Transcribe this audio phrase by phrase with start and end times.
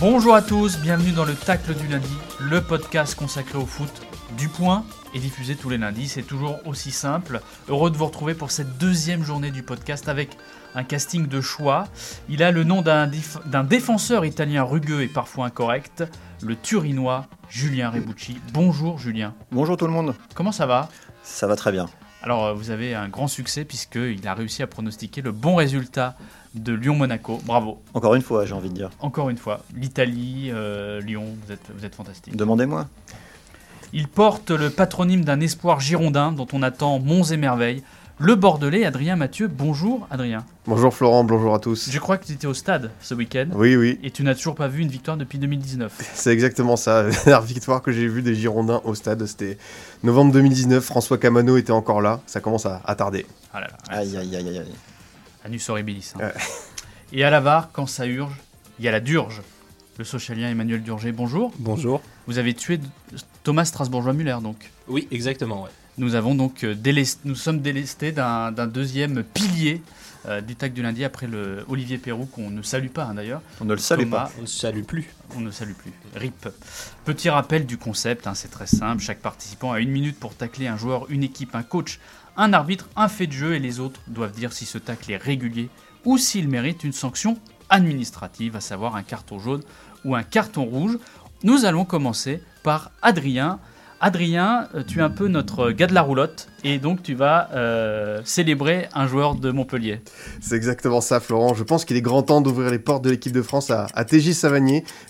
[0.00, 2.08] Bonjour à tous, bienvenue dans le Tacle du lundi,
[2.40, 3.90] le podcast consacré au foot
[4.38, 4.82] du point
[5.12, 6.08] et diffusé tous les lundis.
[6.08, 7.42] C'est toujours aussi simple.
[7.68, 10.38] Heureux de vous retrouver pour cette deuxième journée du podcast avec
[10.74, 11.84] un casting de choix.
[12.30, 16.04] Il a le nom d'un défenseur italien rugueux et parfois incorrect,
[16.42, 18.40] le Turinois Julien Rebucci.
[18.54, 19.34] Bonjour Julien.
[19.52, 20.88] Bonjour tout le monde, Comment ça va?
[21.22, 21.90] Ça va très bien.
[22.22, 26.16] Alors euh, vous avez un grand succès puisqu'il a réussi à pronostiquer le bon résultat
[26.54, 27.40] de Lyon-Monaco.
[27.44, 27.80] Bravo.
[27.94, 28.90] Encore une fois, j'ai envie de dire.
[29.00, 32.36] Encore une fois, l'Italie, euh, Lyon, vous êtes, vous êtes fantastique.
[32.36, 32.88] Demandez-moi.
[33.92, 37.82] Il porte le patronyme d'un espoir girondin dont on attend monts et merveilles.
[38.22, 39.48] Le Bordelais, Adrien Mathieu.
[39.48, 40.44] Bonjour Adrien.
[40.66, 41.88] Bonjour Florent, bonjour à tous.
[41.90, 44.54] Je crois que tu étais au stade ce week-end Oui, oui, et tu n'as toujours
[44.54, 45.90] pas vu une victoire depuis 2019.
[46.14, 47.04] c'est exactement ça.
[47.04, 49.56] La dernière victoire que j'ai vue des Girondins au stade, c'était
[50.02, 50.84] novembre 2019.
[50.84, 52.20] François Camano était encore là.
[52.26, 53.24] Ça commence à, à tarder.
[53.54, 54.74] Ah là là, Aïe, aïe, aïe, aïe, aïe.
[55.46, 56.12] Anus horribilis.
[56.16, 56.24] hein.
[56.24, 56.32] Ouais.
[57.14, 58.34] Et à la VAR, quand ça urge,
[58.78, 59.40] il y a la Durge.
[59.98, 61.52] Le socialien Emmanuel Durger, bonjour.
[61.58, 62.00] Bonjour.
[62.26, 62.80] Vous avez tué
[63.44, 64.70] Thomas Strasbourgeois-Muller donc.
[64.88, 65.62] Oui, exactement.
[65.64, 65.70] Ouais.
[65.98, 69.82] Nous avons donc euh, délest- nous sommes délestés d'un deuxième pilier
[70.26, 73.42] euh, du TAC du lundi après le Olivier Perrou qu'on ne salue pas hein, d'ailleurs.
[73.60, 74.32] On ne le salue Thomas, pas.
[74.38, 75.10] On ne salue plus.
[75.36, 75.92] On ne salue plus.
[76.16, 76.48] RIP.
[77.04, 79.02] Petit rappel du concept, hein, c'est très simple.
[79.02, 82.00] Chaque participant a une minute pour tacler un joueur, une équipe, un coach,
[82.36, 85.16] un arbitre, un fait de jeu et les autres doivent dire si ce tacle est
[85.16, 85.68] régulier
[86.04, 87.38] ou s'il mérite une sanction
[87.68, 89.62] administrative, à savoir un carton jaune
[90.04, 90.98] ou un carton rouge.
[91.42, 93.58] Nous allons commencer par Adrien.
[94.00, 97.48] Adrien, euh, tu es un peu notre gars de la roulotte et donc tu vas
[97.54, 100.00] euh, célébrer un joueur de Montpellier.
[100.40, 101.54] C'est exactement ça, Florent.
[101.54, 104.04] Je pense qu'il est grand temps d'ouvrir les portes de l'équipe de France à, à
[104.04, 104.30] TJ.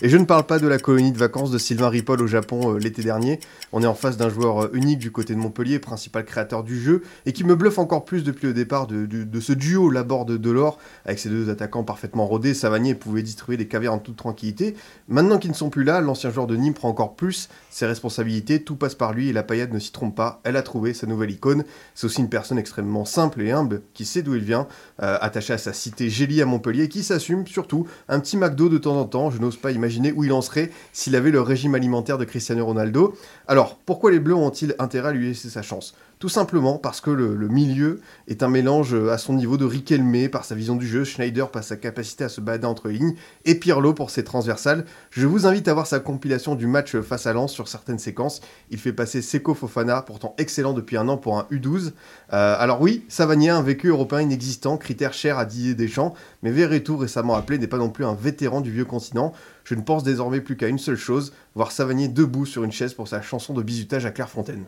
[0.03, 2.75] Et je ne parle pas de la colonie de vacances de Sylvain Ripoll au Japon
[2.75, 3.39] euh, l'été dernier.
[3.73, 7.03] On est en face d'un joueur unique du côté de Montpellier, principal créateur du jeu,
[7.27, 10.79] et qui me bluffe encore plus depuis le départ de, de- de ce duo Laborde-Delors,
[11.05, 12.55] avec ses deux attaquants parfaitement rodés.
[12.55, 14.75] Savanier pouvait distribuer des caviars en toute tranquillité.
[15.09, 18.62] Maintenant qu'ils ne sont plus là, l'ancien joueur de Nîmes prend encore plus ses responsabilités.
[18.81, 20.41] Passe par lui et la paillade ne s'y trompe pas.
[20.43, 21.63] Elle a trouvé sa nouvelle icône.
[21.95, 24.67] C'est aussi une personne extrêmement simple et humble qui sait d'où il vient,
[25.01, 28.79] euh, attaché à sa cité Gélie à Montpellier, qui s'assume surtout un petit McDo de
[28.79, 29.31] temps en temps.
[29.31, 32.67] Je n'ose pas imaginer où il en serait s'il avait le régime alimentaire de Cristiano
[32.67, 33.15] Ronaldo.
[33.47, 35.95] Alors, pourquoi les Bleus ont-ils intérêt à lui laisser sa chance?
[36.20, 40.28] Tout simplement parce que le, milieu est un mélange euh, à son niveau de Riquelme
[40.28, 43.14] par sa vision du jeu, Schneider par sa capacité à se balader entre lignes,
[43.47, 44.84] et Pirlo pour ses transversales.
[45.10, 48.42] Je vous invite à voir sa compilation du match face à Lens sur certaines séquences.
[48.69, 51.92] Il fait passer Seko Fofana, pourtant excellent depuis un an pour un U12.
[52.34, 56.50] Euh, alors oui, Savanier a un vécu européen inexistant, critère cher à Didier Deschamps, mais
[56.50, 59.32] Verretou, récemment appelé, n'est pas non plus un vétéran du vieux continent.
[59.64, 62.92] Je ne pense désormais plus qu'à une seule chose, voir Savanier debout sur une chaise
[62.92, 64.66] pour sa chanson de bisutage à Clairefontaine.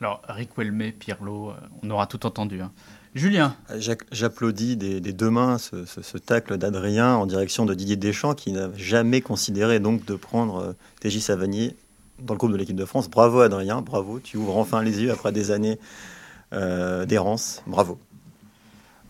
[0.00, 2.60] Alors, Riquelme, Pirlo, euh, on aura tout entendu.
[2.60, 2.72] hein.
[3.14, 8.52] Julien, J'ac- J'applaudis des, deux mains ce, tacle d'Adrien en direction de Didier Deschamps qui
[8.52, 11.76] n'a jamais considéré donc de prendre euh, TJ Savanier
[12.20, 13.10] dans le groupe de l'équipe de France.
[13.10, 14.20] Bravo Adrien, bravo.
[14.20, 15.78] Tu ouvres enfin les yeux après des années
[16.52, 17.62] euh, d'errance.
[17.66, 17.98] Bravo.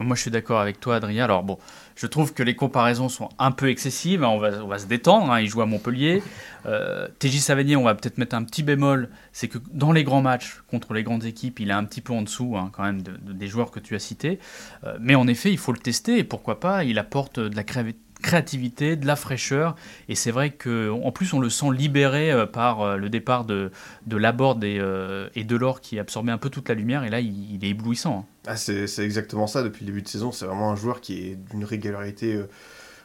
[0.03, 1.25] Moi, je suis d'accord avec toi, Adrien.
[1.25, 1.59] Alors, bon,
[1.95, 4.25] je trouve que les comparaisons sont un peu excessives.
[4.25, 4.29] hein.
[4.29, 5.31] On, va, on va se détendre.
[5.31, 5.41] hein.
[5.41, 6.23] Il joue à Montpellier.
[6.65, 9.11] Euh, TJ Savanier, on va peut-être mettre un petit bémol.
[9.33, 12.15] C'est que dans les grands matchs contre les grandes équipes, il est un petit peu
[12.15, 14.39] en dessous, hein, quand même, de- de- des joueurs que tu as cités.
[14.85, 16.17] Euh, mais en effet, il faut le tester.
[16.19, 19.77] Et pourquoi pas Il apporte de la cré- créativité, de la fraîcheur.
[20.09, 23.71] Et c'est vrai qu'en plus, on le sent libéré euh, par euh, le départ de,
[24.07, 27.05] de Laborde et, euh, et Delors qui absorbait un peu toute la lumière.
[27.05, 28.21] Et là, il, est éblouissant.
[28.21, 28.25] hein.
[28.47, 30.33] Ah, c'est exactement ça depuis le début de saison.
[30.33, 32.41] C'est vraiment un joueur qui est d'une régularité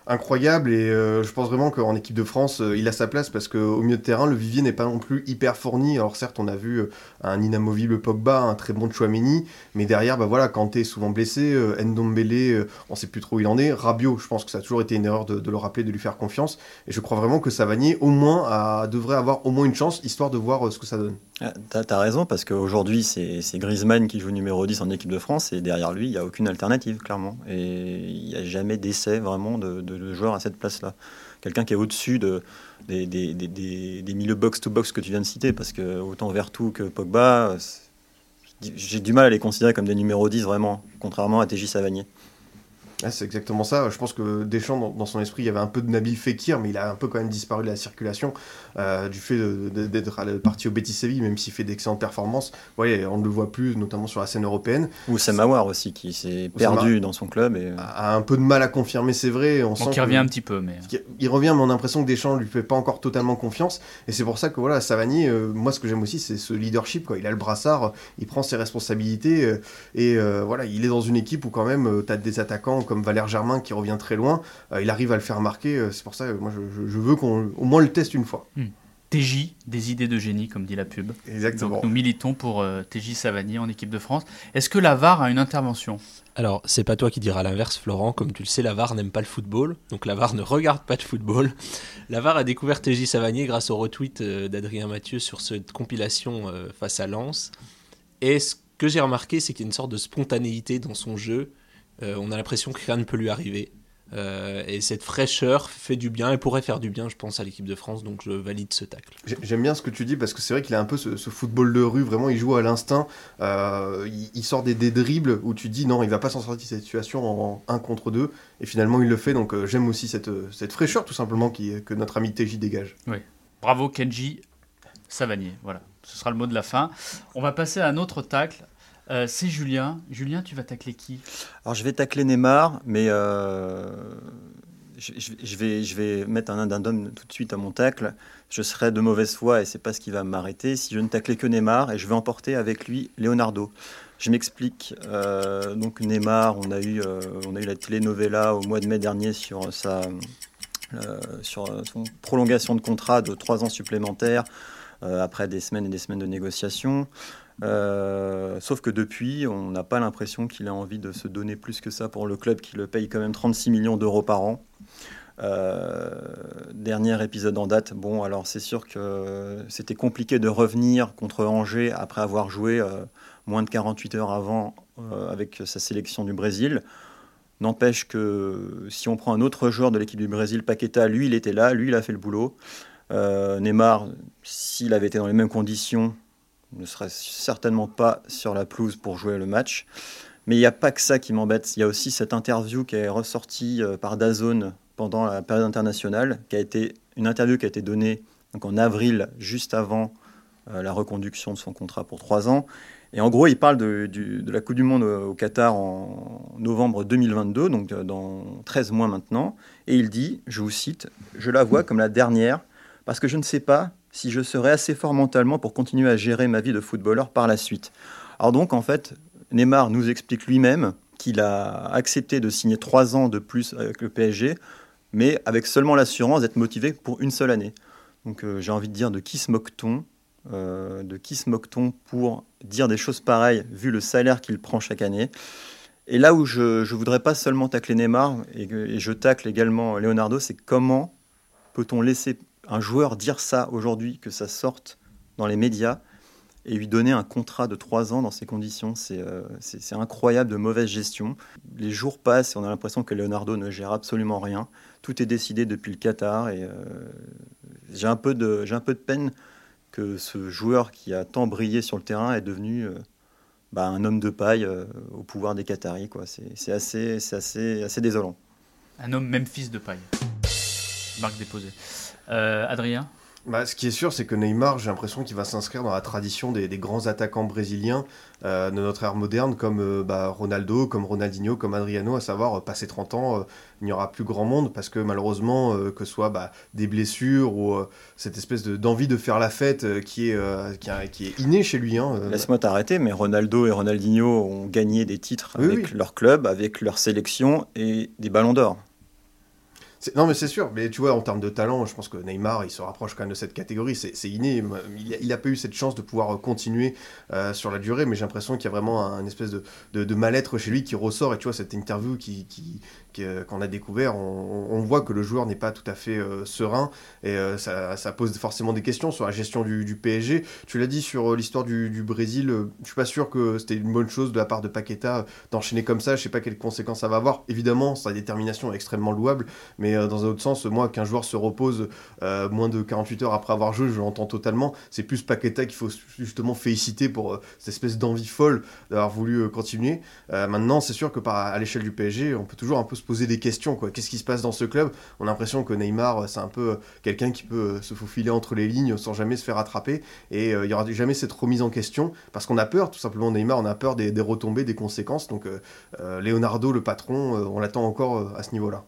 [0.08, 3.30] incroyable et euh, je pense vraiment qu'en équipe de France, euh, il a sa place
[3.30, 5.98] parce qu'au milieu de terrain, le vivier n'est pas non plus hyper fourni.
[5.98, 6.90] Alors certes, on a vu euh,
[7.24, 11.56] un inamovible Pogba, un très bon Chouameni, mais derrière, bah voilà, Kanté est souvent blessé,
[11.84, 13.74] Ndombele, on sait plus trop où il en est.
[13.74, 16.00] Rabiot, je pense que ça a toujours été une erreur de, le rappeler, de lui
[16.00, 16.60] faire confiance.
[16.88, 20.02] Et je crois vraiment que Savanier, au moins, a- devrait avoir au moins une chance,
[20.04, 21.16] histoire de voir ce que ça donne.
[21.42, 25.20] Ah, T'as as raison, parce qu'aujourd'hui, c'est Griezmann qui joue numéro 10 en équipe de
[25.20, 27.38] France, et derrière lui, il n'y a aucune alternative, clairement.
[27.50, 30.94] Et il n'y a jamais d'essai vraiment de, de joueur à cette place-là.
[31.42, 32.42] Quelqu'un qui est au-dessus de,
[32.88, 37.58] des, milieux box-to-box que tu viens de citer, parce que autant Vertu que Pogba,
[38.62, 42.06] j'ai du mal à les considérer comme des numéros 10 vraiment, contrairement à TJ Savanier.
[43.04, 43.90] Ah, c'est exactement ça.
[43.90, 46.60] Je pense que Deschamps, dans, son esprit, il y avait un peu de Nabil Fekir,
[46.60, 48.34] mais il a un peu quand même disparu de la circulation
[48.78, 52.54] euh, du fait d'être parti au Betis Séville, même s'il fait d'excellentes performances.
[52.78, 54.90] Ouais, on ne le voit plus, notamment sur la scène européenne.
[55.10, 57.58] Ou Samawar aussi, qui s'est perdu dans son club.
[57.58, 57.74] Et...
[57.78, 59.64] A un peu de mal à confirmer, c'est vrai.
[59.64, 60.62] On sent qu'il revient un petit peu.
[60.62, 60.80] mais
[61.20, 63.82] Il revient, mais on a l'impression que Deschamps ne lui fait pas encore totalement confiance.
[64.08, 66.54] Et c'est pour ça que voilà, Savani, euh, moi, ce que j'aime aussi, c'est ce
[66.54, 67.06] leadership.
[67.08, 67.18] Quoi.
[67.18, 69.44] Il a le brassard, il prend ses responsabilités.
[69.44, 69.62] Euh,
[69.96, 73.04] et voilà, il est dans une équipe où quand même, tu as des attaquants comme
[73.04, 74.42] Valère Germain qui revient très loin,
[74.72, 75.78] euh, il arrive à le faire marquer.
[75.78, 78.48] Euh, c'est pour ça que moi je, veux qu'on au moins le teste une fois.
[78.56, 78.68] Hmm.
[79.12, 81.12] TJ, des idées de génie, comme dit la pub.
[81.28, 81.80] Exactement.
[81.84, 84.24] nous militons pour euh, TJ Savanier en équipe de France.
[84.56, 85.98] Est-ce que la VAR a une intervention?
[86.36, 88.14] Alors, c'est pas toi qui diras l'inverse, Florent.
[88.14, 89.78] Comme tu le sais, la VAR n'aime pas le football.
[89.90, 91.52] Donc la VAR ne regarde pas de football.
[92.10, 97.00] La VAR a découvert TJ Savanier grâce au retweet d'Adrien Mathieu sur cette compilation face
[97.00, 97.52] à Lens.
[98.22, 101.16] Et ce que j'ai remarqué, c'est qu'il y a une sorte de spontanéité dans son
[101.16, 101.46] jeu euh,
[102.02, 103.72] on a l'impression que rien ne peut lui arriver.
[104.14, 107.44] Euh, et cette fraîcheur fait du bien et pourrait faire du bien, je pense, à
[107.44, 108.04] l'équipe de France.
[108.04, 109.10] Donc je valide ce tacle.
[109.42, 111.16] J'aime bien ce que tu dis parce que c'est vrai qu'il a un peu ce,
[111.30, 112.04] football de rue.
[112.04, 113.08] Vraiment, il joue à l'instinct.
[113.42, 116.62] Euh, il, sort des, dribbles où tu dis non, il va pas s'en sortir de
[116.62, 118.32] cette situation en 1 contre 2.
[118.62, 119.34] Et finalement, il le fait.
[119.34, 122.96] Donc j'aime aussi cette, cette, fraîcheur, tout simplement, qui, que notre ami TJ dégage.
[123.08, 123.18] Oui.
[123.62, 124.42] Bravo Kenji
[125.08, 125.54] Savanier.
[125.64, 126.92] Voilà, ce sera le mot de la fin.
[127.34, 128.66] On va passer à un autre tacle
[129.12, 130.00] euh, c'est Julien.
[130.10, 131.20] Julien, tu vas tacler qui?
[131.64, 133.88] Alors, je vais tacler Neymar, mais euh,
[134.98, 138.14] je, vais, je vais mettre un addendum tout de suite à mon tacle.
[138.50, 141.08] Je serai de mauvaise foi et c'est pas ce qui va m'arrêter si je ne
[141.08, 143.72] taclais que Neymar et je vais emporter avec lui Leonardo.
[144.18, 144.96] Je m'explique.
[145.06, 147.02] Euh, donc Neymar, on a eu,
[147.48, 150.02] on a eu la telenovela au mois de mai dernier sur sa,
[151.42, 154.46] sur son prolongation de contrat de trois ans supplémentaires
[155.02, 157.08] après des semaines et des semaines de négociations.
[157.64, 161.82] Euh, sauf que depuis, on n'a pas l'impression qu'il a envie de se donner plus
[161.82, 164.66] que ça pour le club qui le paye quand même 36 millions d'euros par an.
[165.42, 166.10] Euh,
[166.74, 167.94] dernier épisode en date.
[167.94, 173.06] Bon, alors c'est sûr que c'était compliqué de revenir contre Angers après avoir joué euh,
[173.46, 174.76] moins de 48 heures avant
[175.30, 176.82] avec sa sélection du Brésil.
[177.60, 181.34] N'empêche que si on prend un autre joueur de l'équipe du Brésil, Paqueta, lui il
[181.34, 182.56] était là, lui il a fait le boulot.
[183.12, 184.08] Neymar,
[184.42, 186.16] s'il avait été dans les mêmes conditions,
[186.76, 189.86] ne serait certainement pas sur la pelouse pour jouer le match.
[190.48, 191.76] Mais il n'y a pas que ça qui m'embête.
[191.76, 195.66] Il y a aussi cette interview qui est ressortie euh, par Dazone pendant la période
[195.66, 198.24] internationale, qui a été une interview qui a été donnée
[198.62, 200.14] en avril, juste avant
[200.72, 202.66] euh, la reconduction de son contrat pour trois ans.
[203.12, 207.04] Et en gros, il parle de, de, la Coupe du Monde au Qatar en novembre
[207.04, 209.56] 2022, donc euh, dans 13 mois maintenant.
[209.88, 212.62] Et il dit, je vous cite, Je la vois comme la dernière,
[213.06, 216.16] parce que je ne sais pas si je serais assez fort mentalement pour continuer à
[216.16, 217.92] gérer ma vie de footballeur par la suite.
[218.40, 219.14] Alors donc, en fait,
[219.52, 224.08] Neymar nous explique lui-même qu'il a accepté de signer trois ans de plus avec le
[224.08, 224.56] PSG,
[225.12, 227.74] mais avec seulement l'assurance d'être motivé pour une seule année.
[228.26, 230.06] Donc euh, j'ai envie de dire de qui se moque-t-on
[230.54, 234.80] euh, De qui se moque-t-on pour dire des choses pareilles vu le salaire qu'il prend
[234.80, 235.30] chaque année?
[236.08, 240.00] Et là où je ne voudrais pas seulement tacler Neymar, et, et je tacle également
[240.00, 241.14] Leonardo, c'est comment
[241.74, 244.98] peut-on laisser un joueur dire ça aujourd'hui, que ça sorte
[245.38, 246.00] dans les médias,
[246.66, 250.56] et lui donner un contrat de trois ans dans ces conditions, euh, c'est incroyable de
[250.56, 251.38] mauvaise gestion.
[251.78, 254.68] Les jours passent et on a l'impression que Leonardo ne gère absolument rien.
[255.04, 256.68] Tout est décidé depuis le Qatar euh,
[257.94, 259.32] j'ai un, peu de, un peu de peine
[259.92, 262.96] que ce joueur qui a tant brillé sur le terrain est devenu euh,
[263.72, 264.68] bah, un homme de paille
[265.12, 266.10] au pouvoir des Qataris.
[266.56, 268.36] C'est assez, assez, assez désolant.
[269.00, 270.00] Un homme même fils de paille.
[271.22, 271.72] Marque déposée.
[272.30, 273.08] Euh, Adrien
[273.48, 276.02] bah, ce qui est sûr, c'est que Neymar, j'ai l'impression qu'il va s'inscrire dans la
[276.02, 278.04] tradition des, grands attaquants brésiliens
[278.44, 282.64] euh, de notre ère moderne, comme euh, bah, Ronaldo, comme Ronaldinho, comme Adriano, à savoir,
[282.64, 283.46] passer 30 ans,
[283.82, 287.56] il n'y aura plus grand monde, parce que malheureusement, que ce soit bah, des blessures
[287.56, 290.80] ou cette espèce d'envie de, faire la fête qui, est,
[291.12, 292.00] qui, est innée chez lui.
[292.00, 296.82] Hein, Laisse-moi t'arrêter, mais Ronaldo et Ronaldinho ont gagné des titres avec leur club, avec
[296.82, 298.80] leur sélection et des ballons d'or.
[300.16, 300.72] Non, mais c'est sûr.
[300.74, 303.24] Mais tu vois, en termes de talent, je pense que Neymar, il se rapproche quand
[303.24, 303.96] même de cette catégorie.
[303.96, 304.64] C'est inné.
[305.22, 306.96] Il n'a pas eu cette chance de pouvoir continuer
[307.34, 310.58] euh, sur la durée, mais j'ai l'impression qu'il y a vraiment un, espèce de, mal-être
[310.58, 311.34] chez lui qui ressort.
[311.34, 312.48] Et tu vois, cette interview qui,
[313.48, 316.92] qu'on a découvert, on, voit que le joueur n'est pas tout à fait euh, serein.
[317.24, 320.46] Et euh, ça, pose forcément des questions sur la gestion du, PSG.
[320.68, 322.54] Tu l'as dit sur l'histoire du, du, Brésil.
[322.82, 325.84] je suis pas sûr que c'était une bonne chose de la part de Paqueta d'enchaîner
[325.84, 326.16] comme ça.
[326.16, 327.44] Je sais pas quelles conséquences ça va avoir.
[327.48, 329.46] Évidemment, sa détermination est extrêmement louable.
[329.80, 331.90] Mais Mais euh, dans un autre sens, moi, qu'un joueur se repose
[332.22, 334.74] euh, moins de 48 heures après avoir joué, je l'entends totalement.
[334.92, 339.50] C'est plus Paqueta qu'il faut justement féliciter pour euh, cette espèce d'envie folle d'avoir voulu
[339.50, 340.02] continuer.
[340.30, 343.28] Maintenant, c'est sûr que à l'échelle du PSG, on peut toujours un peu se poser
[343.28, 343.76] des questions.
[343.76, 344.92] Qu'est-ce qui se passe dans ce club?
[345.20, 348.68] On a l'impression que Neymar, c'est un peu quelqu'un qui peut se faufiler entre les
[348.68, 350.04] lignes sans jamais se faire attraper.
[350.32, 353.32] Et il y aura jamais cette remise en question parce qu'on a peur, tout simplement,
[353.32, 355.28] Neymar, on a peur des, retombées, des conséquences.
[355.28, 355.48] Donc,
[356.00, 358.86] Leonardo, le patron, on l'attend encore à ce niveau-là.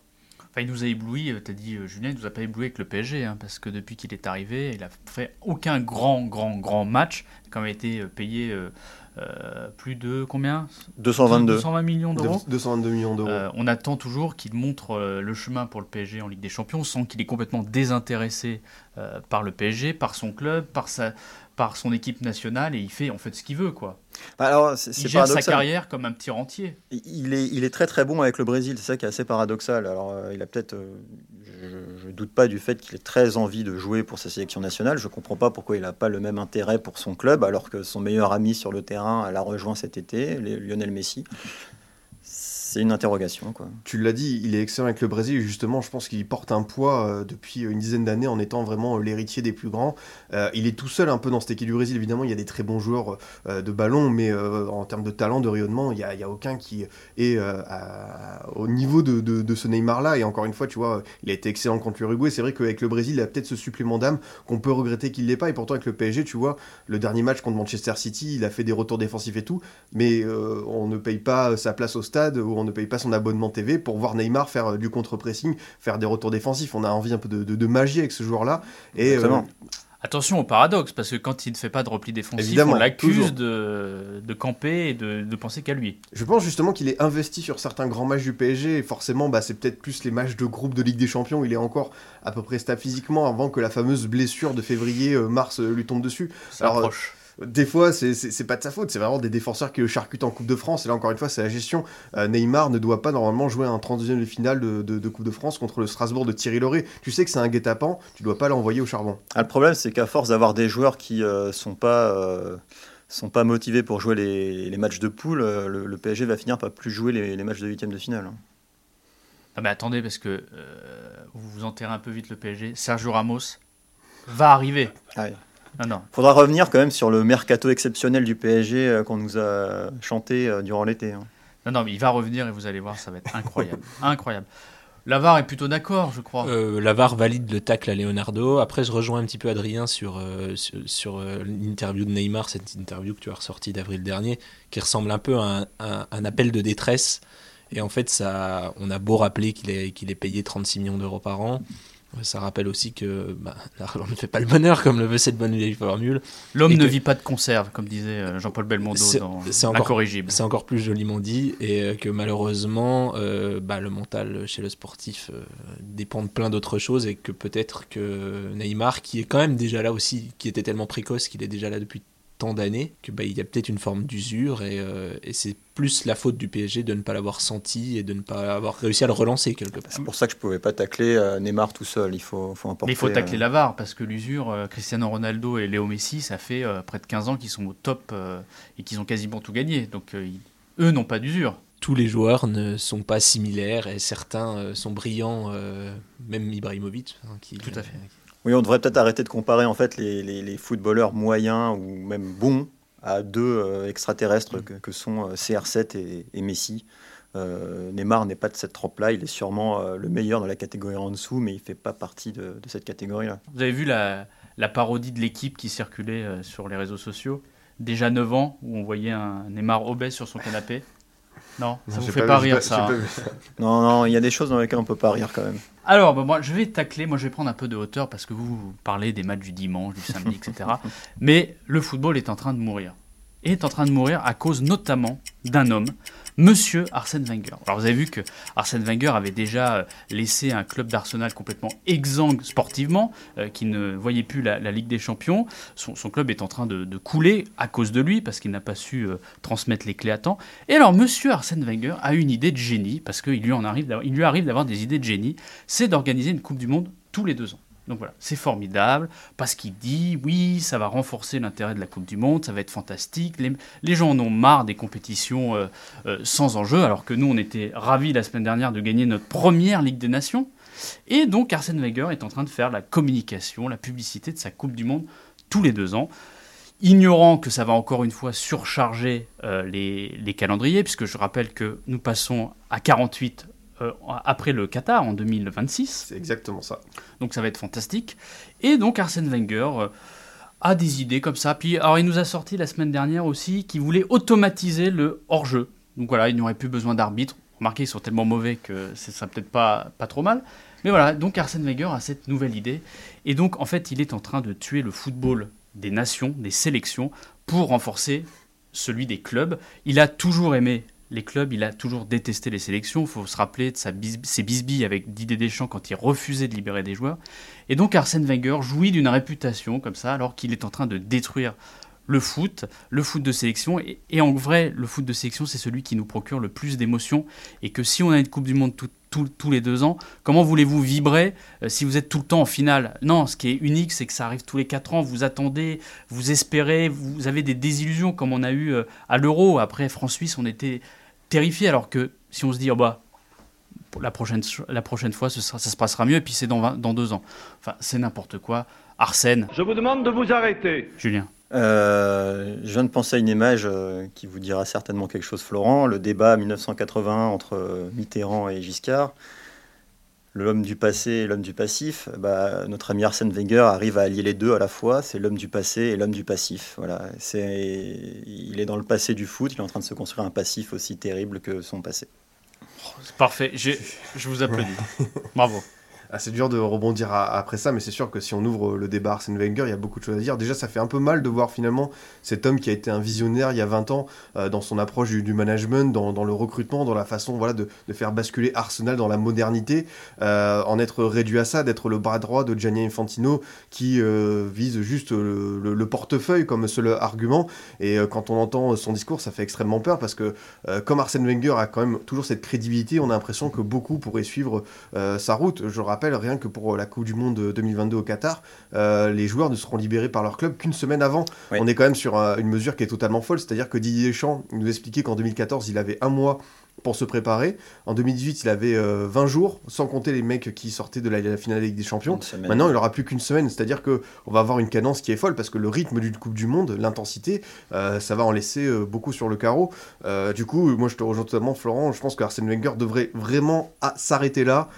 [0.58, 2.66] Enfin, il nous a ébloui, euh, t'as dit euh, Julien, il nous a pas ébloui
[2.66, 6.24] avec le PSG, hein, parce que depuis qu'il est arrivé, il a fait aucun grand,
[6.26, 7.26] grand, grand match.
[7.44, 8.72] Il a quand même été euh, payé euh,
[9.20, 10.68] euh, plus de combien?
[10.98, 11.54] 222.
[11.54, 12.42] 220 millions d'euros.
[12.48, 13.30] 222 millions d'euros.
[13.30, 16.50] Euh, on attend toujours qu'il montre euh, le chemin pour le PSG en Ligue des
[16.50, 18.62] Champions sans qu'il est complètement désintéressé
[18.98, 21.14] euh, par le PSG, par son club, par, sa,
[21.58, 24.00] par son équipe nationale et il fait en fait ce qu'il veut quoi.
[24.40, 26.78] Bah, Alors, c'est Il gère sa carrière comme un petit rentier.
[26.92, 29.26] Il est, il est très très bon avec le Brésil, c'est ça qui est assez
[29.26, 29.86] paradoxal.
[29.88, 30.74] Alors, euh, il a peut-être.
[30.74, 30.96] euh,
[32.02, 34.62] je ne doute pas du fait qu'il ait très envie de jouer pour sa sélection
[34.62, 35.00] nationale.
[35.00, 37.70] Je ne comprends pas pourquoi il n'a pas le même intérêt pour son club, alors
[37.72, 41.24] que son meilleur ami sur le terrain l'a rejoint cet été, Lionel Messi.
[42.70, 43.54] C'est une interrogation.
[43.54, 43.70] Quoi.
[43.86, 45.40] Tu l'as dit, il est excellent avec le Brésil.
[45.40, 48.98] Justement, je pense qu'il porte un poids euh, depuis une dizaine d'années en étant vraiment
[48.98, 49.96] euh, l'héritier des plus grands.
[50.34, 51.96] Euh, il est tout seul un peu dans cette équipe du Brésil.
[51.96, 55.40] Évidemment, il y a des très bons joueurs de ballon, mais en termes de talent,
[55.40, 56.86] de rayonnement, il n'y a, aucun qui
[57.18, 57.40] est
[58.54, 60.18] au niveau de, ce Neymar-là.
[60.18, 62.30] Et encore une fois, tu vois, il a été excellent contre l'Uruguay.
[62.30, 65.28] C'est vrai qu'avec le Brésil, il a peut-être ce supplément d'âme qu'on peut regretter qu'il
[65.28, 65.50] l'ait pas.
[65.50, 66.58] Et pourtant, avec le PSG, tu vois,
[66.88, 69.62] le dernier match contre Manchester City, il a fait des retours défensifs et tout,
[69.94, 73.12] mais on ne paye pas sa place au stade ou on ne paye pas son
[73.14, 76.76] abonnement TV pour voir Neymar faire euh, du contre-pressing, faire des retours défensifs.
[76.76, 78.62] On a envie un peu de, de- de magie avec ce joueur-là.
[78.96, 79.40] Et euh.
[80.04, 82.76] Attention au paradoxe, parce que quand il ne fait pas de repli défensif, Évidemment, on
[82.76, 85.98] l'accuse de, de camper et de, de penser qu'à lui.
[86.14, 89.42] Je pense justement qu'il est investi sur certains grands matchs du PSG et forcément bah,
[89.42, 91.90] c'est peut-être plus les matchs de groupe de Ligue des Champions où il est encore
[92.24, 96.30] à peu près stable physiquement avant que la fameuse blessure de février-mars lui tombe dessus.
[96.52, 97.16] Ça Alors, approche.
[97.46, 100.32] Des fois c'est- pas de sa faute, c'est vraiment des défenseurs qui le charcutent en
[100.32, 101.84] Coupe de France et là encore une fois c'est la gestion.
[102.16, 105.26] Euh, Neymar ne doit pas normalement jouer un 32e de finale de, de- de Coupe
[105.26, 106.86] de France contre le Strasbourg de Thierry Lauré.
[107.04, 109.20] Tu sais que c'est un guet-apens, tu dois pas l'envoyer au charbon.
[109.36, 112.10] Ah, le problème, c'est qu'à force d'avoir des joueurs qui ne sont pas.
[112.18, 112.58] euh,
[113.10, 116.36] sont pas motivés pour jouer les, les matchs de poule, euh, le, le PSG va
[116.36, 118.26] finir par plus jouer les, les matchs de huitième de finale.
[118.26, 118.34] hein.
[119.56, 122.74] Ah mais attendez, parce que euh, vous vous enterrez un peu vite le PSG.
[122.76, 123.40] Sergio Ramos
[124.28, 124.90] va arriver.
[125.16, 125.34] Ah ouais.
[125.86, 126.02] Non.
[126.12, 130.48] Faudra revenir quand même sur le mercato exceptionnel du PSG euh, qu'on nous a chanté
[130.48, 131.14] euh, durant l'été.
[131.14, 131.22] hein.
[131.66, 133.82] Non, non, mais il va revenir et vous allez voir, ça va être incroyable.
[134.02, 134.46] incroyable.
[135.08, 136.48] Lavar est plutôt d'accord, je crois.
[136.50, 138.58] Euh, Lavar valide le tacle à Leonardo.
[138.58, 142.50] Après, je rejoins un petit peu Adrien sur, euh, sur, sur, euh, l'interview de Neymar,
[142.50, 144.38] cette interview que tu as ressortie d'avril dernier,
[144.70, 147.22] qui ressemble un peu à un, appel de détresse.
[147.72, 150.98] Et en fait, ça, on a beau rappeler qu'il est, qu'il est payé 36 millions
[150.98, 151.62] d'euros par an.
[152.24, 155.38] Ça rappelle aussi que bah, l'argent ne fait pas le bonheur, comme le veut cette
[155.38, 156.22] bonne vieille formule.
[156.54, 159.42] L'homme ne que- vit pas de conserve, comme disait euh, Jean-Paul Belmondo C'est- dans
[159.74, 160.32] Incorrigible.
[160.32, 164.70] C'est encore plus joliment dit et euh, que malheureusement, euh, bah, le mental chez le
[164.70, 165.42] sportif euh,
[165.82, 169.82] dépend de plein d'autres choses et que peut-être que Neymar, qui est quand même déjà
[169.82, 172.02] là aussi, qui était tellement précoce qu'il est déjà là depuis
[172.38, 175.56] tant d'années, que bah, il y a peut-être une forme d'usure et, euh, et c'est
[175.74, 178.76] plus la faute du PSG de ne pas l'avoir senti et de ne pas avoir
[178.76, 179.92] réussi à le relancer quelque part.
[179.92, 182.14] C'est pour ça que je pouvais pas tacler euh, Neymar tout seul.
[182.16, 182.90] Il faut, faut importer.
[182.90, 186.22] Mais il faut tacler euh, Lavar, parce que l'usure, euh, Cristiano Ronaldo et Léo Messi,
[186.22, 188.40] ça fait euh, près de 15 ans qu'ils sont au top euh,
[188.78, 189.88] et qu'ils ont quasiment tout gagné.
[189.88, 190.40] Donc euh, ils-
[190.84, 191.60] eux n'ont pas d'usure.
[191.80, 195.96] Tous les joueurs ne sont pas similaires et certains euh, sont brillants, euh,
[196.28, 197.18] même Ibrahimovic.
[197.26, 197.94] hein, qui, Tout à fait.
[198.48, 202.70] Oui, on devrait peut-être arrêter de comparer en fait les, footballeurs moyens ou même bons
[203.04, 206.86] à deux euh, extraterrestres que, sont euh, CR7 et, Messi.
[207.36, 209.12] Euh, Neymar n'est pas de cette trempe-là.
[209.12, 212.32] Il est sûrement le meilleur dans la catégorie en dessous, mais il fait pas partie
[212.32, 213.42] de, cette catégorie-là.
[213.54, 214.28] Vous avez vu la,
[214.74, 217.44] parodie de l'équipe qui circulait sur les réseaux sociaux?
[217.82, 220.84] Déjà 9 ans, où on voyait un Neymar obèse sur son canapé.
[221.60, 222.84] Non, ça Non, vous fait pas rire pas- ça.
[222.84, 222.88] hein.
[222.88, 223.22] pas vu ça.
[223.60, 225.58] Non, non, il y a des choses dans lesquelles on peut pas rire quand même.
[225.86, 228.26] Alors, bah, moi, je vais tacler, moi, je vais prendre un peu de hauteur parce
[228.26, 230.70] que vous, vous parlez des matchs du dimanche, du samedi, etc.
[231.22, 232.94] Mais le football est en train de mourir.
[233.44, 235.86] Est en train de mourir à cause notamment d'un homme,
[236.40, 237.56] Monsieur Arsène Wenger.
[237.66, 238.22] Alors, vous avez vu que
[238.56, 243.96] Arsène Wenger avait déjà euh, laissé un club d'Arsenal complètement exsangue sportivement, euh, qui ne
[243.96, 245.48] voyait plus la, Ligue des Champions.
[245.76, 248.76] Son, club est en train de, couler à cause de lui parce qu'il n'a pas
[248.76, 250.38] su euh, transmettre les clés à temps.
[250.68, 254.46] Et alors, Monsieur Arsène Wenger a une idée de génie parce qu'il lui lui arrive
[254.46, 257.60] d'avoir des idées de génie c'est d'organiser une Coupe du Monde tous les deux ans.
[257.88, 262.06] Donc voilà, c'est formidable, parce qu'il dit, oui, ça va renforcer l'intérêt de la Coupe
[262.06, 263.36] du Monde, ça va être fantastique.
[263.40, 265.68] Les, gens en ont marre des compétitions euh,
[266.06, 269.26] euh, sans enjeu, alors que nous, on était ravis la semaine dernière de gagner notre
[269.26, 270.50] première Ligue des Nations.
[271.08, 274.52] Et donc Arsène Wenger est en train de faire la communication, la publicité de sa
[274.52, 275.06] Coupe du Monde
[275.50, 276.10] tous les deux ans
[276.82, 281.80] ignorant que ça va encore une fois surcharger euh, les, calendriers, puisque je rappelle que
[281.88, 283.48] nous passons à 48
[283.82, 283.92] euh,
[284.26, 286.08] après le Qatar en 2026.
[286.08, 286.82] C'est exactement ça.
[287.20, 288.18] Donc ça va être fantastique.
[288.62, 289.88] Et donc Arsène Wenger euh,
[290.62, 291.56] a des idées comme ça.
[291.56, 295.70] Puis alors il nous a sorti la semaine dernière aussi qu'il voulait automatiser le hors-jeu.
[295.96, 297.36] Donc voilà, il n'y aurait plus besoin d'arbitre.
[297.60, 300.44] Remarquez, ils sont tellement mauvais que ce serait peut-être pas, pas trop mal.
[300.84, 302.82] Mais voilà, donc Arsène Wenger a cette nouvelle idée.
[303.26, 306.52] Et donc en fait, il est en train de tuer le football des nations, des
[306.52, 307.12] sélections,
[307.46, 308.26] pour renforcer
[308.72, 309.60] celui des clubs.
[309.86, 313.02] Il a toujours aimé les clubs, il a toujours détesté les sélections.
[313.02, 316.84] Il faut se rappeler de ses bisbilles avec Didier Deschamps quand il refusait de libérer
[316.84, 317.18] des joueurs.
[317.70, 320.98] Et donc Arsène Wenger jouit d'une réputation comme ça, alors qu'il est en train de
[320.98, 321.56] détruire
[322.08, 323.80] le foot, le foot de sélection.
[323.80, 327.26] Et, en vrai, le foot de sélection, c'est celui qui nous procure le plus d'émotions.
[327.62, 328.76] Et que si on a une Coupe du Monde
[329.26, 331.34] tous les deux ans, comment voulez-vous vibrer
[331.64, 332.98] euh, si vous êtes tout le temps en finale?
[333.02, 335.02] Non, ce qui est unique, c'est que ça arrive tous les quatre ans.
[335.02, 339.60] Vous attendez, vous espérez, vous avez des désillusions comme on a eu euh, à l'Euro.
[339.60, 340.82] Après France-Suisse, on était
[341.30, 341.68] terrifiés.
[341.68, 343.02] Alors que si on se dit, oh bah,
[344.02, 346.76] la prochaine, la prochaine fois, ce sera, ça se passera mieux, et puis c'est dans,
[346.76, 347.24] dans deux ans.
[347.60, 348.66] Enfin, c'est n'importe quoi.
[349.00, 349.48] Arsène.
[349.54, 350.92] Je vous demande de vous arrêter.
[350.98, 351.28] Julien.
[351.54, 355.42] Euh, je viens de penser à une image euh, qui vous dira certainement quelque chose,
[355.42, 355.88] Florent.
[355.88, 359.14] Le débat 1980 entre euh, Mitterrand et Giscard,
[360.34, 362.10] l'homme du passé et l'homme du passif.
[362.18, 365.02] Bah, notre ami Arsène Wenger arrive à allier les deux à la fois.
[365.02, 366.74] C'est l'homme du passé et l'homme du passif.
[366.78, 367.10] Voilà.
[367.18, 369.54] C'est, il est dans le passé du foot.
[369.54, 372.08] Il est en train de se construire un passif aussi terrible que son passé.
[373.04, 373.52] C'est parfait.
[373.56, 374.76] Je vous applaudis.
[375.36, 375.62] Bravo.
[376.18, 379.14] C'est dur de rebondir après ça, mais c'est sûr que si on ouvre le débat
[379.14, 380.38] Arsène Wenger, il y a beaucoup de choses à dire.
[380.38, 383.00] Déjà, ça fait un peu mal de voir finalement cet homme qui a été un
[383.00, 384.06] visionnaire il y a 20 ans
[384.38, 388.14] euh, dans son approche du, management, dans, le recrutement, dans la façon voilà, de, faire
[388.14, 389.86] basculer Arsenal dans la modernité,
[390.22, 394.48] euh, en être réduit à ça, d'être le bras droit de Gianni Infantino qui euh,
[394.52, 397.48] vise juste le, portefeuille comme seul argument.
[397.80, 400.36] Et quand on entend son discours, ça fait extrêmement peur parce que
[400.86, 404.24] comme Arsène Wenger a quand même toujours cette crédibilité, on a l'impression que beaucoup pourraient
[404.24, 405.70] suivre sa route.
[405.70, 408.42] Je rappelle rien que pour la Coupe du Monde 2022 au Qatar,
[408.74, 411.26] euh, les joueurs ne seront libérés par leur club qu'une semaine avant.
[411.52, 414.08] On est quand même sur euh, une mesure qui est totalement folle, c'est-à-dire que Didier
[414.08, 416.40] Deschamps nous expliquait qu'en 2014, il avait un mois
[416.84, 417.58] pour se préparer.
[417.88, 421.36] En 2018, il avait 20 euh, jours, sans compter les mecs qui sortaient de la,
[421.36, 422.20] finale Ligue des Champions.
[422.48, 425.34] Maintenant, il n'aura plus qu'une semaine, c'est-à-dire qu'on va avoir une cadence qui est folle
[425.34, 429.28] parce que le rythme d'une Coupe du Monde, l'intensité, ça va en laisser beaucoup sur
[429.28, 429.74] le carreau.
[430.36, 431.92] du coup, moi, je te rejoins totalement, Florent.
[431.94, 434.70] Je pense que Arsène Wenger devrait vraiment s'arrêter là,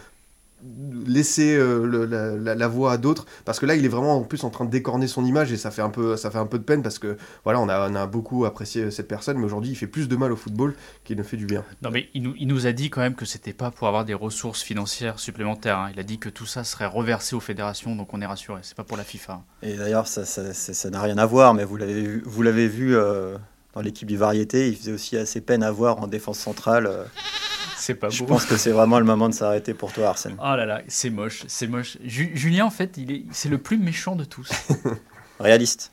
[1.05, 4.49] laisser euh, la, voix à d'autres parce que là il est vraiment en plus en
[4.49, 6.63] train de décorner son image et ça fait un peu ça fait un peu de
[6.63, 9.75] peine parce que voilà on a, on a beaucoup apprécié cette personne mais aujourd'hui il
[9.75, 11.63] fait plus de mal au football qu'il ne fait du bien.
[11.81, 14.05] Non mais il nous, il nous a dit quand même que c'était pas pour avoir
[14.05, 15.89] des ressources financières supplémentaires hein.
[15.93, 18.59] il a dit que tout ça serait reversé aux fédérations donc on est rassuré.
[18.63, 21.77] C'est pas pour la FIFA et d'ailleurs ça ça n'a rien à voir mais vous
[21.77, 23.37] l'avez vu, vous l'avez vu euh,
[23.73, 27.03] dans l'équipe du variété il faisait aussi assez peine à voir en défense centrale euh,
[27.89, 30.35] c'est pas Je pense que c'est vraiment le moment de s'arrêter pour toi, Arsène.
[30.37, 31.97] Oh là là, c'est moche, c'est moche.
[32.03, 34.51] Julien, en fait, il est, c'est le plus méchant de tous.
[35.39, 35.91] Réaliste.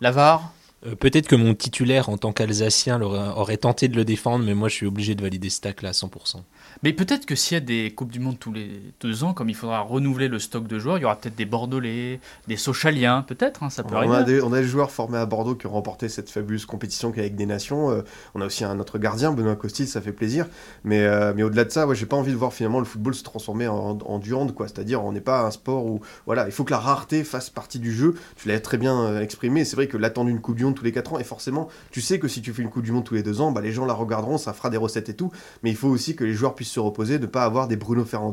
[0.00, 0.52] L'avare
[0.86, 4.68] euh, Peut-être que mon titulaire en tant qu'Alsacien aurait tenté de le défendre, mais moi
[4.68, 6.42] je suis obligé de valider ce tac là à 100%.
[6.82, 9.48] Mais peut-être que s'il y a des Coupes du Monde tous les deux ans, comme
[9.48, 13.22] il faudra renouveler le stock de joueurs, il y aura peut-être des Bordelais, des Sochaliens,
[13.22, 14.14] peut-être, hein, ça peut on arriver.
[14.14, 17.12] A des, on a des joueurs formés à Bordeaux qui ont remporté cette fabuleuse compétition
[17.12, 17.90] qu'avec des nations.
[17.90, 18.02] Euh,
[18.34, 20.46] on a aussi un autre gardien, Benoît Costil, ça fait plaisir.
[20.84, 23.14] Mais, euh, mais au-delà de ça, ouais, j'ai pas envie de voir finalement le football
[23.14, 24.68] se transformer en, en du hand, quoi.
[24.68, 27.78] C'est-à-dire, on n'est pas un sport où, voilà, il faut que la rareté fasse partie
[27.78, 28.14] du jeu.
[28.36, 29.64] Tu l'as très bien euh, exprimé.
[29.64, 32.00] C'est vrai que l'attendre une Coupe du Monde tous les 4 ans, et forcément, tu
[32.00, 33.72] sais que si tu fais une Coupe du Monde tous les 2 ans, bah, les
[33.72, 35.30] gens la regarderont, ça fera des recettes et tout.
[35.62, 38.04] Mais il faut aussi que les joueurs puissent se reposer, de pas avoir des Bruno
[38.04, 38.32] Fernandes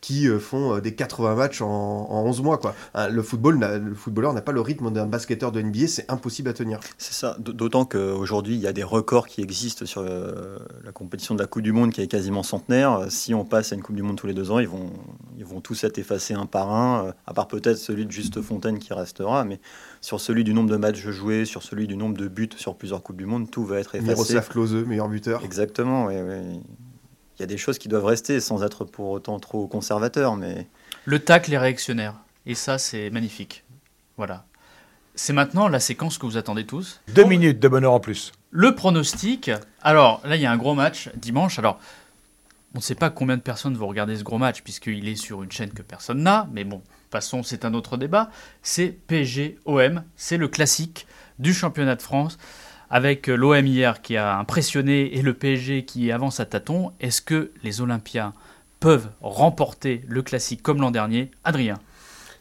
[0.00, 2.58] qui euh, font euh, des 80 matchs en, 11 mois.
[2.58, 2.74] Quoi.
[2.94, 6.48] Hein, le, football, le footballeur n'a pas le rythme d'un basketteur de NBA, c'est impossible
[6.48, 6.80] à tenir.
[6.98, 11.34] C'est ça, d'autant qu'aujourd'hui, il y a des records qui existent sur euh, la compétition
[11.34, 13.06] de la Coupe du Monde qui est quasiment centenaire.
[13.08, 14.90] Si on passe à une Coupe du Monde tous les deux ans, ils vont,
[15.36, 18.78] ils vont tous être effacés un par un, à part peut-être celui de Juste Fontaine
[18.78, 19.60] qui restera, mais
[20.00, 23.02] sur celui du nombre de matchs joués, sur celui du nombre de buts sur plusieurs
[23.02, 24.12] Coupes du Monde, tout va être effacé.
[24.12, 25.44] Miroslav Klose, meilleur buteur.
[25.44, 26.14] Exactement, oui.
[26.16, 26.60] oui
[27.38, 30.36] il y a des choses qui doivent rester sans être pour autant trop conservateur.
[30.36, 30.66] Mais...
[31.04, 32.14] Le tacle est réactionnaire.
[32.46, 33.64] Et ça, c'est magnifique.
[34.16, 34.44] Voilà.
[35.16, 37.00] C'est maintenant la séquence que vous attendez tous.
[37.08, 38.32] Deux minutes de bonheur en plus.
[38.50, 39.50] Le pronostic.
[39.82, 41.58] Alors, là, il y a un gros match dimanche.
[41.58, 41.78] Alors,
[42.74, 45.42] on ne sait pas combien de personnes vont regarder ce gros match, puisqu'il est sur
[45.42, 46.48] une chaîne que personne n'a.
[46.52, 48.30] Mais bon, passons, c'est un autre débat.
[48.62, 50.02] C'est PSG-OM.
[50.16, 51.06] C'est le classique
[51.38, 52.38] du championnat de France
[52.94, 57.20] avec euh, l'OM hier qui a impressionné et le PSG qui avance à tâtons, est-ce
[57.20, 58.32] que les Olympiens
[58.78, 61.32] peuvent remporter le classique comme l'an dernier?
[61.42, 61.80] Adrien.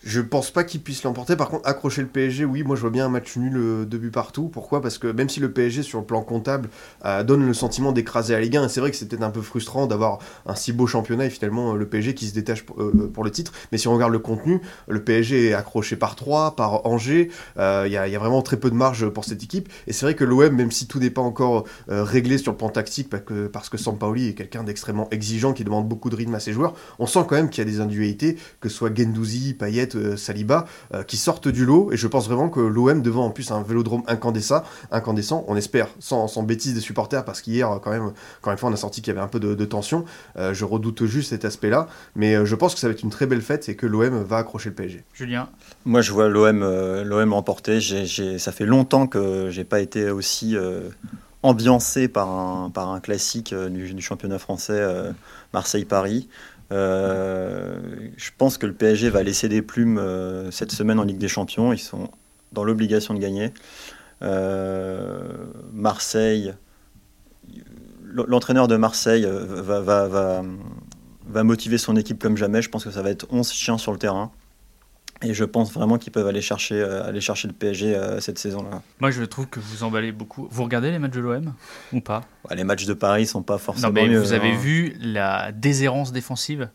[0.05, 1.37] Je pense pas qu'il puisse l'emporter.
[1.37, 3.97] Par contre, accrocher le PSG, oui, moi je vois bien un match nul euh, de
[3.97, 4.49] but partout.
[4.49, 4.81] Pourquoi?
[4.81, 6.69] Parce que même si le PSG, sur le plan comptable,
[7.05, 9.29] euh, donne le sentiment d'écraser la Ligue 1, et c'est vrai que c'est peut-être un
[9.29, 12.81] peu frustrant d'avoir un si beau championnat et finalement le PSG qui se détache pour,
[12.81, 13.53] euh, pour le titre.
[13.71, 17.29] Mais si on regarde le contenu, le PSG est accroché par 3, par Angers.
[17.57, 19.69] Il y, a, vraiment très peu de marge pour cette équipe.
[19.87, 22.69] Et c'est vrai que l'OM, même si tout n'est pas encore réglé sur le plan
[22.69, 26.35] tactique, parce que, parce que Sampaoli est quelqu'un d'extrêmement exigeant qui demande beaucoup de rythme
[26.35, 28.95] à ses joueurs, on sent quand même qu'il y a des individualités, que ce soit
[28.95, 31.91] Gendouzi, Payet, euh, Saliba, euh, qui sortent du lot.
[31.91, 35.89] Et je pense vraiment que l'OM, devant en plus un vélodrome incandescent, incandescent on espère,
[35.99, 39.01] sans, sans bêtises des supporters, parce qu'hier, quand même, quand une fois, on a senti
[39.01, 40.05] qu'il y avait un peu de, tension.
[40.37, 41.87] Euh, je redoute juste cet aspect-là.
[42.15, 44.37] Mais je pense que ça va être une très belle fête et que l'OM va
[44.37, 45.03] accrocher le PSG.
[45.13, 45.49] Julien?
[45.85, 46.59] Moi, je vois l'OM
[47.03, 47.79] l'OM remporter.
[47.81, 50.55] ça fait longtemps que j'ai pas été aussi
[51.41, 54.81] ambiancé par un, par un classique du, du championnat français
[55.53, 56.27] Marseille-Paris.
[56.73, 57.77] Euh,
[58.17, 61.27] je pense que le PSG va laisser des plumes euh, cette semaine en Ligue des
[61.27, 61.71] Champions.
[61.71, 62.09] Ils sont
[62.51, 63.53] dans l'obligation de gagner.
[64.23, 65.21] Euh,
[65.71, 66.53] Marseille,
[68.03, 69.81] l'entraîneur de Marseille va,
[71.27, 72.61] va, motiver son équipe comme jamais.
[72.61, 74.31] Je pense que ça va être 11 chiens sur le terrain.
[75.23, 78.37] Et je pense vraiment qu'ils peuvent aller chercher, euh, aller chercher le PSG euh, cette
[78.37, 78.81] saison-là.
[78.99, 80.47] Moi, je trouve que vous emballez beaucoup.
[80.51, 81.53] Vous regardez les matchs de l'OM
[81.91, 82.21] ou pas?
[82.51, 83.87] Les matchs de Paris sont pas forcément.
[83.87, 84.57] Non, mais mieux, vous avez hein.
[84.57, 86.69] vu la déshérence défensive?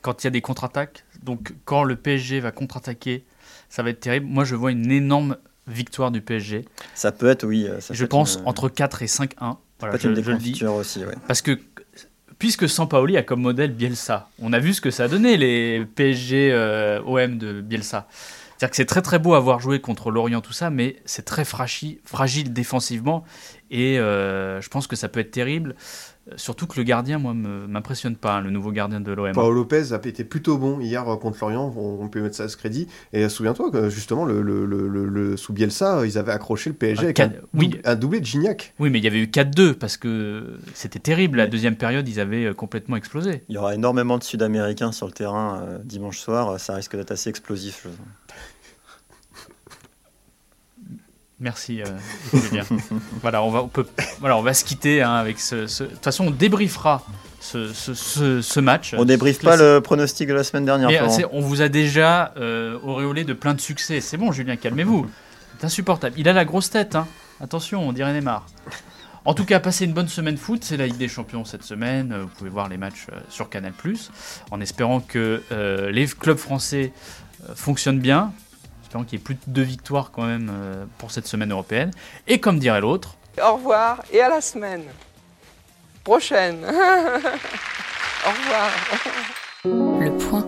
[0.00, 1.04] Quand il y a des contre-attaques.
[1.22, 3.24] Donc, quand le PSG va contre-attaquer,
[3.68, 4.26] ça va être terrible.
[4.26, 6.64] Moi, je vois une énorme victoire du PSG.
[6.94, 7.68] Ça peut être, oui.
[7.80, 8.48] Ça je pense une...
[8.48, 9.56] entre 4 et 5-1.
[9.80, 11.14] Voilà, peut-être une déconfiture aussi, ouais.
[11.26, 11.58] Parce que
[12.38, 15.84] puisque Sampaoli a comme modèle Bielsa, on a vu ce que ça a donné les
[15.94, 18.06] PSG euh, OM de Bielsa.
[18.58, 21.44] C'est-à-dire que c'est très très beau avoir joué contre l'Orient, tout ça, mais c'est très
[21.44, 23.24] fragile, fragile défensivement
[23.70, 25.76] et euh, je pense que ça peut être terrible.
[26.36, 29.32] Surtout que le gardien, moi, m'impressionne pas, hein, le nouveau gardien de l'OM.
[29.32, 32.48] Paolo Lopez a été plutôt bon hier euh, contre l'Orient, on, peut mettre ça à
[32.48, 32.86] ce crédit.
[33.12, 37.04] Et euh, souviens-toi que justement, le, le, le, sous Bielsa, ils avaient accroché le PSG
[37.04, 37.80] avec un, oui.
[37.84, 38.74] un, doublé de Gignac.
[38.78, 41.38] Oui, mais il y avait eu 4-2 parce que c'était terrible.
[41.38, 43.42] La deuxième période, ils avaient euh, complètement explosé.
[43.48, 46.58] Il y aura énormément de Sud-Américains sur le terrain dimanche soir.
[46.60, 47.84] Ça risque d'être assez explosif.
[47.84, 47.88] Je...
[51.40, 51.86] Merci, euh,
[52.32, 52.64] Julien.
[53.22, 53.86] voilà, on va, on peut,
[54.20, 57.04] voilà, on va se quitter hein, avec ce, De toute façon, on débriefera
[57.40, 58.94] ce, ce, ce match.
[58.98, 60.90] On débriefe pas le pronostic de la semaine dernière.
[60.90, 64.00] Mais, on vous a déjà euh, auréolé de plein de succès.
[64.00, 65.06] C'est bon, Julien, calmez-vous.
[65.58, 66.14] C'est insupportable.
[66.18, 66.96] Il a la grosse tête.
[66.96, 67.06] Hein.
[67.40, 68.46] Attention, on dirait Neymar.
[69.24, 70.64] En tout cas, passez une bonne semaine foot.
[70.64, 72.16] C'est la Ligue des Champions cette semaine.
[72.18, 73.74] Vous pouvez voir les matchs euh, sur Canal+,
[74.50, 76.92] en espérant que euh, les clubs français
[77.46, 78.32] euh, fonctionnent bien.
[78.88, 81.90] Espérons qu'il y ait plus de deux victoires quand même euh, pour cette semaine européenne.
[82.26, 83.16] Et comme dirait l'autre.
[83.38, 84.84] Au revoir et à la semaine
[86.04, 86.64] prochaine.
[86.64, 88.70] Au revoir.
[90.00, 90.47] Le point.